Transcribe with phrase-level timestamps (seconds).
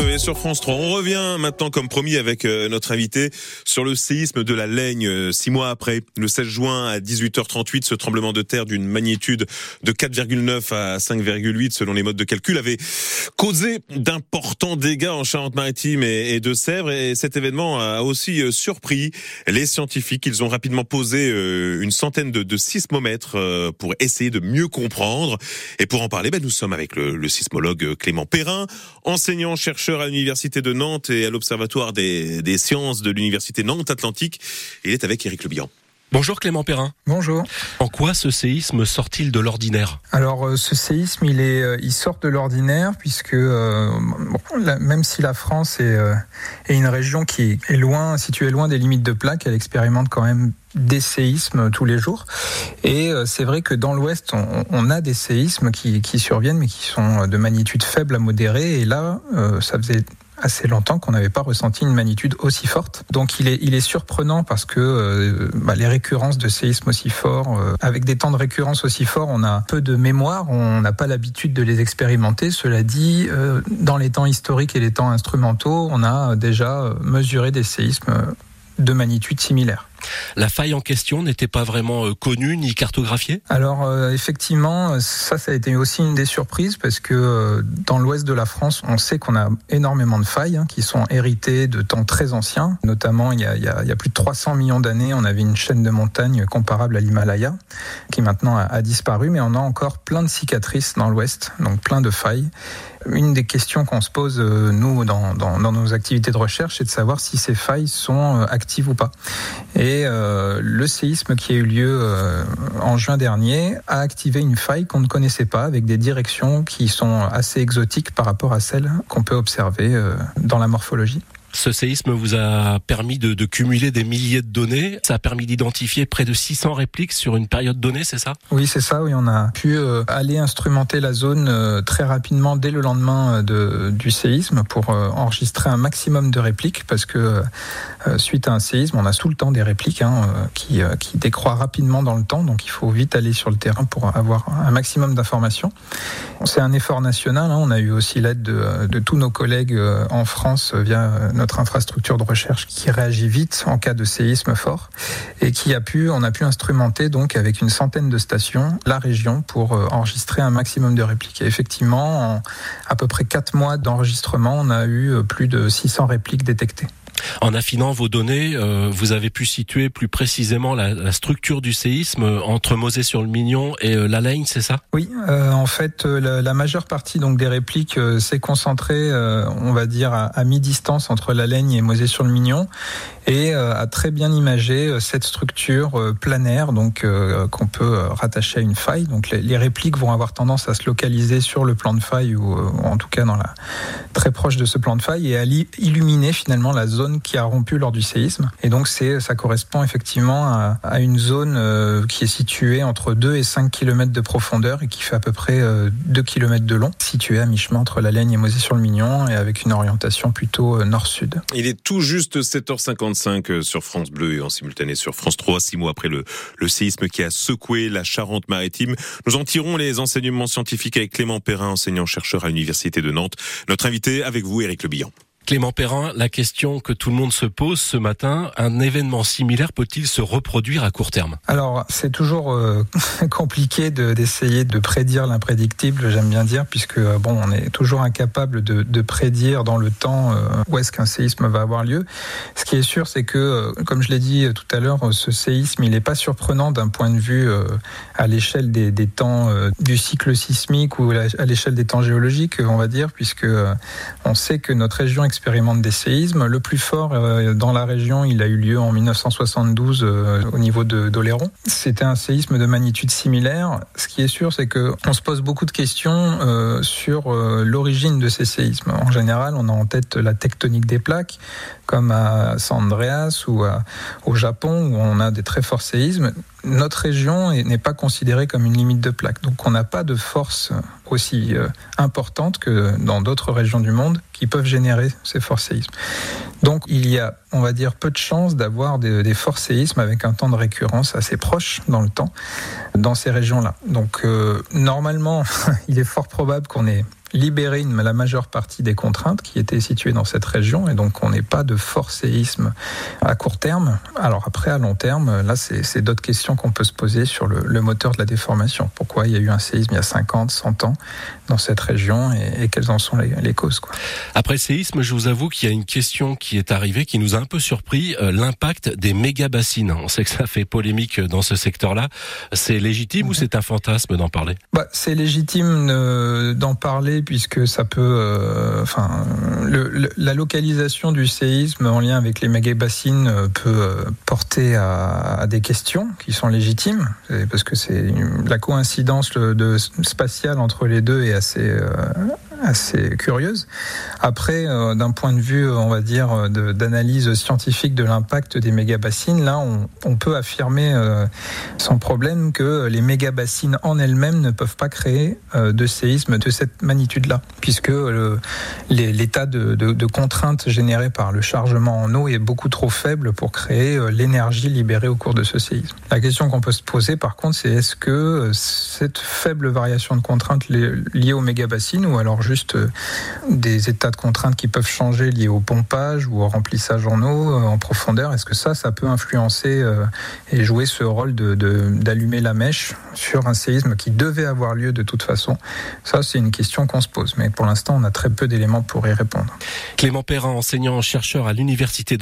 [0.00, 0.74] Et sur France 3.
[0.74, 3.30] On revient maintenant, comme promis, avec euh, notre invité
[3.64, 5.08] sur le séisme de la Laigne.
[5.08, 9.46] Euh, six mois après, le 16 juin à 18h38, ce tremblement de terre d'une magnitude
[9.82, 12.76] de 4,9 à 5,8 selon les modes de calcul avait
[13.36, 16.92] causé d'importants dégâts en Charente-Maritime et de Sèvres.
[16.92, 19.10] Et cet événement a aussi euh, surpris
[19.48, 20.26] les scientifiques.
[20.26, 23.36] Ils ont rapidement posé une centaine de, sismomètres
[23.78, 25.38] pour essayer de mieux comprendre.
[25.80, 28.66] Et pour en parler, ben, nous sommes avec le sismologue Clément Perrin,
[29.04, 34.40] enseignant chercheur à l'université de Nantes et à l'Observatoire des, sciences de l'université Nantes-Atlantique.
[34.84, 35.70] Il est avec Éric Lebihan.
[36.10, 36.92] Bonjour Clément Perrin.
[37.06, 37.44] Bonjour.
[37.80, 40.00] En quoi ce séisme sort-il de l'ordinaire?
[40.10, 43.90] Alors euh, ce séisme, il est, euh, il sort de l'ordinaire puisque euh,
[44.56, 45.98] même si la France est,
[46.66, 50.22] est, une région qui est loin, située loin des limites de plaque, elle expérimente quand
[50.22, 52.24] même des séismes tous les jours.
[52.84, 56.68] Et c'est vrai que dans l'Ouest, on, on, a des séismes qui, qui, surviennent, mais
[56.68, 58.80] qui sont de magnitude faible à modérée.
[58.80, 59.20] Et là,
[59.60, 60.04] ça faisait
[60.40, 63.04] assez longtemps qu'on n'avait pas ressenti une magnitude aussi forte.
[63.10, 67.10] Donc il est, il est surprenant parce que euh, bah, les récurrences de séismes aussi
[67.10, 70.80] forts, euh, avec des temps de récurrence aussi forts, on a peu de mémoire, on
[70.80, 72.50] n'a pas l'habitude de les expérimenter.
[72.50, 77.50] Cela dit, euh, dans les temps historiques et les temps instrumentaux, on a déjà mesuré
[77.50, 78.34] des séismes
[78.78, 79.88] de magnitude similaire.
[80.36, 83.42] La faille en question n'était pas vraiment euh, connue ni cartographiée?
[83.48, 87.98] Alors euh, effectivement, ça, ça a été aussi une des surprises parce que euh, dans
[87.98, 91.66] l'ouest de la France, on sait qu'on a énormément de failles hein, qui sont héritées
[91.68, 92.78] de temps très anciens.
[92.84, 96.44] Notamment, il y a, plus de 300 millions d'années, on avait une chaîne de montagnes
[96.46, 97.54] comparable à l'Himalaya
[98.12, 102.00] qui maintenant a, disparu, mais on a encore plein de cicatrices dans l'ouest, donc plein
[102.00, 102.48] de failles.
[103.06, 106.90] Une des questions qu'on se pose, nous, dans, dans, nos activités de recherche, c'est de
[106.90, 109.10] savoir si ces failles sont actives ou pas.
[110.04, 112.44] Euh, le séisme qui a eu lieu euh,
[112.80, 116.88] en juin dernier a activé une faille qu'on ne connaissait pas avec des directions qui
[116.88, 121.22] sont assez exotiques par rapport à celles qu'on peut observer euh, dans la morphologie.
[121.52, 124.98] Ce séisme vous a permis de, cumuler des milliers de données.
[125.02, 128.34] Ça a permis d'identifier près de 600 répliques sur une période donnée, c'est ça?
[128.50, 129.02] Oui, c'est ça.
[129.02, 133.42] Oui, on a pu euh, aller instrumenter la zone euh, très rapidement dès le lendemain
[133.50, 137.42] euh, du séisme pour enregistrer un maximum de répliques parce que
[138.16, 141.54] suite à un séisme, on a tout le temps des répliques hein, qui, qui décroît
[141.54, 142.44] rapidement dans le temps.
[142.44, 145.72] Donc, il faut vite aller sur le terrain pour avoir un maximum d'informations.
[146.44, 147.50] C'est un effort national.
[147.50, 147.56] Hein.
[147.58, 149.78] On a eu aussi l'aide de, de, tous nos collègues
[150.10, 154.90] en France via notre infrastructure de recherche qui réagit vite en cas de séisme fort
[155.40, 158.98] et qui a pu, on a pu instrumenter donc avec une centaine de stations la
[158.98, 161.40] région pour euh, enregistrer un maximum de répliques.
[161.40, 162.42] Et effectivement, en
[162.86, 166.88] à peu près quatre mois d'enregistrement, on a eu euh, plus de 600 répliques détectées.
[167.40, 172.40] En affinant vos données, euh, vous avez pu situer plus précisément la, structure du séisme
[172.44, 174.78] entre Mosée-sur-le-Mignon et euh, la Laigne, c'est ça?
[174.92, 180.12] Oui, euh, en fait, la, majeure partie donc des répliques s'est concentrée, on va dire,
[180.12, 182.66] à, mi-distance entre la Laigne et Mosée-sur-le-Mignon,
[183.26, 187.06] et a très bien imagé cette structure planaire, donc
[187.50, 189.04] qu'on peut rattacher à une faille.
[189.04, 192.54] Donc les, répliques vont avoir tendance à se localiser sur le plan de faille ou,
[192.54, 193.54] ou en tout cas dans la
[194.12, 197.44] très proche de ce plan de faille et à illuminer finalement la zone qui a
[197.44, 198.50] rompu lors du séisme.
[198.62, 200.46] Et donc c'est, ça correspond effectivement
[200.82, 204.88] à, une zone euh, qui est située entre 2 et 5 km de profondeur et
[204.88, 208.10] qui fait à peu près 2 euh, km de long, située à mi-chemin entre la
[208.10, 211.40] Laigne et Mosée-sur-le-Mignon et avec une orientation plutôt euh, nord-sud.
[211.54, 215.76] Il est tout juste 7h55 sur France Bleu et en simultané sur France 3, six
[215.76, 216.24] mois après le,
[216.56, 218.94] le séisme qui a secoué la Charente-Maritime.
[219.26, 223.34] Nous en tirons les enseignements scientifiques avec Clément Perrin, enseignant-chercheur à l'Université de Nantes.
[223.68, 227.46] Notre invité avec vous, Éric Le Clément Perrin, la question que tout le monde se
[227.46, 231.38] pose ce matin, un événement similaire peut-il se reproduire à court terme?
[231.46, 232.84] Alors, c'est toujours euh,
[233.30, 238.62] compliqué d'essayer de, prédire l'imprédictible, j'aime bien dire, puisque euh, bon, on est toujours incapable
[238.62, 240.36] de, prédire dans le temps euh,
[240.68, 242.04] où est-ce qu'un séisme va avoir lieu.
[242.54, 245.82] Ce qui est sûr, c'est que, comme je l'ai dit tout à l'heure, ce séisme,
[245.82, 247.48] il n'est pas surprenant d'un point de vue
[248.16, 252.76] à l'échelle des, des, temps du cycle sismique ou à l'échelle des temps géologiques, on
[252.76, 253.46] va dire, puisque
[254.26, 256.46] on sait que notre région expérimente des séismes.
[256.46, 260.58] Le plus fort euh, dans la région, il a eu lieu en 1972 euh, au
[260.58, 261.48] niveau de d'Oléron.
[261.64, 263.78] C'était un séisme de magnitude similaire.
[263.94, 268.18] Ce qui est sûr, c'est que on se pose beaucoup de questions euh, sur l'origine
[268.18, 268.90] de ces séismes.
[268.90, 271.38] En général, on a en tête la tectonique des plaques,
[271.86, 273.64] comme à San Andreas ou
[274.26, 276.32] au Japon, où on a des très forts séismes
[276.64, 279.42] notre région n'est pas considérée comme une limite de plaque.
[279.42, 280.72] Donc on n'a pas de force
[281.06, 285.90] aussi euh, importante que dans d'autres régions du monde qui peuvent générer ces forts séismes.
[286.62, 290.00] Donc il y a, on va dire, peu de chances d'avoir des, des forts séismes
[290.00, 292.32] avec un temps de récurrence assez proche dans le temps
[292.94, 293.74] dans ces régions-là.
[293.86, 295.44] Donc euh, normalement,
[295.88, 299.80] il est fort probable qu'on ait libéré une, la majeure partie des contraintes qui étaient
[299.80, 302.72] situées dans cette région et donc on n'est pas de fort séisme
[303.20, 303.98] à court terme.
[304.16, 307.62] Alors après, à long terme, là, c'est d'autres questions qu'on peut se poser sur le,
[307.64, 308.90] le, moteur de la déformation.
[308.94, 310.94] Pourquoi il y a eu un séisme il y a 50, 100 ans
[311.48, 313.92] dans cette région et, et quelles en sont les, les causes quoi.
[314.34, 317.18] Après le séisme, je vous avoue qu'il y a une question qui est arrivée qui
[317.18, 319.92] nous a un peu surpris, euh, l'impact des méga bassines.
[319.92, 322.08] On sait que ça fait polémique dans ce secteur-là.
[322.52, 323.30] C'est légitime mmh.
[323.30, 324.54] ou c'est un fantasme d'en parler?
[324.72, 329.26] Bah, C'est légitime euh, d'en parler puisque ça peut, euh, enfin,
[330.16, 335.60] la localisation du séisme en lien avec les méga bassines peut euh, porter à, des
[335.60, 337.08] questions qui sont légitimes
[337.50, 338.12] parce que c'est
[338.46, 341.88] la coïncidence de spatiale entre les deux est assez euh,
[342.62, 343.66] assez curieuse.
[344.20, 349.44] Après, euh, d'un point de vue, on va dire, d'analyse scientifique de l'impact des mégabassines,
[349.44, 351.26] là, on, peut affirmer euh,
[351.76, 356.50] sans problème que les mégabassines en elles-mêmes ne peuvent pas créer euh, de séisme de
[356.50, 357.92] cette magnitude-là, puisque
[358.90, 364.00] l'état de, contrainte généré par le chargement en eau est beaucoup trop faible pour créer
[364.10, 365.94] l'énergie libérée au cours de ce séisme.
[366.10, 370.22] La question qu'on peut se poser, par contre, c'est est-ce que cette faible variation de
[370.22, 372.76] contrainte liée aux mégabassines, ou alors juste
[373.48, 377.54] des états de contrainte qui peuvent changer liés au pompage ou au remplissage en eau
[377.54, 378.32] en profondeur.
[378.32, 379.84] Est-ce que ça, ça peut influencer
[380.50, 384.92] et jouer ce rôle d'allumer de, la mèche sur un séisme qui devait avoir lieu
[384.92, 385.56] de toute façon?
[386.04, 387.34] Ça, c'est une question qu'on se pose.
[387.36, 389.56] Mais pour l'instant, on a très peu d'éléments pour y répondre.
[389.96, 392.16] Clément Perrin, enseignant-chercheur à l'université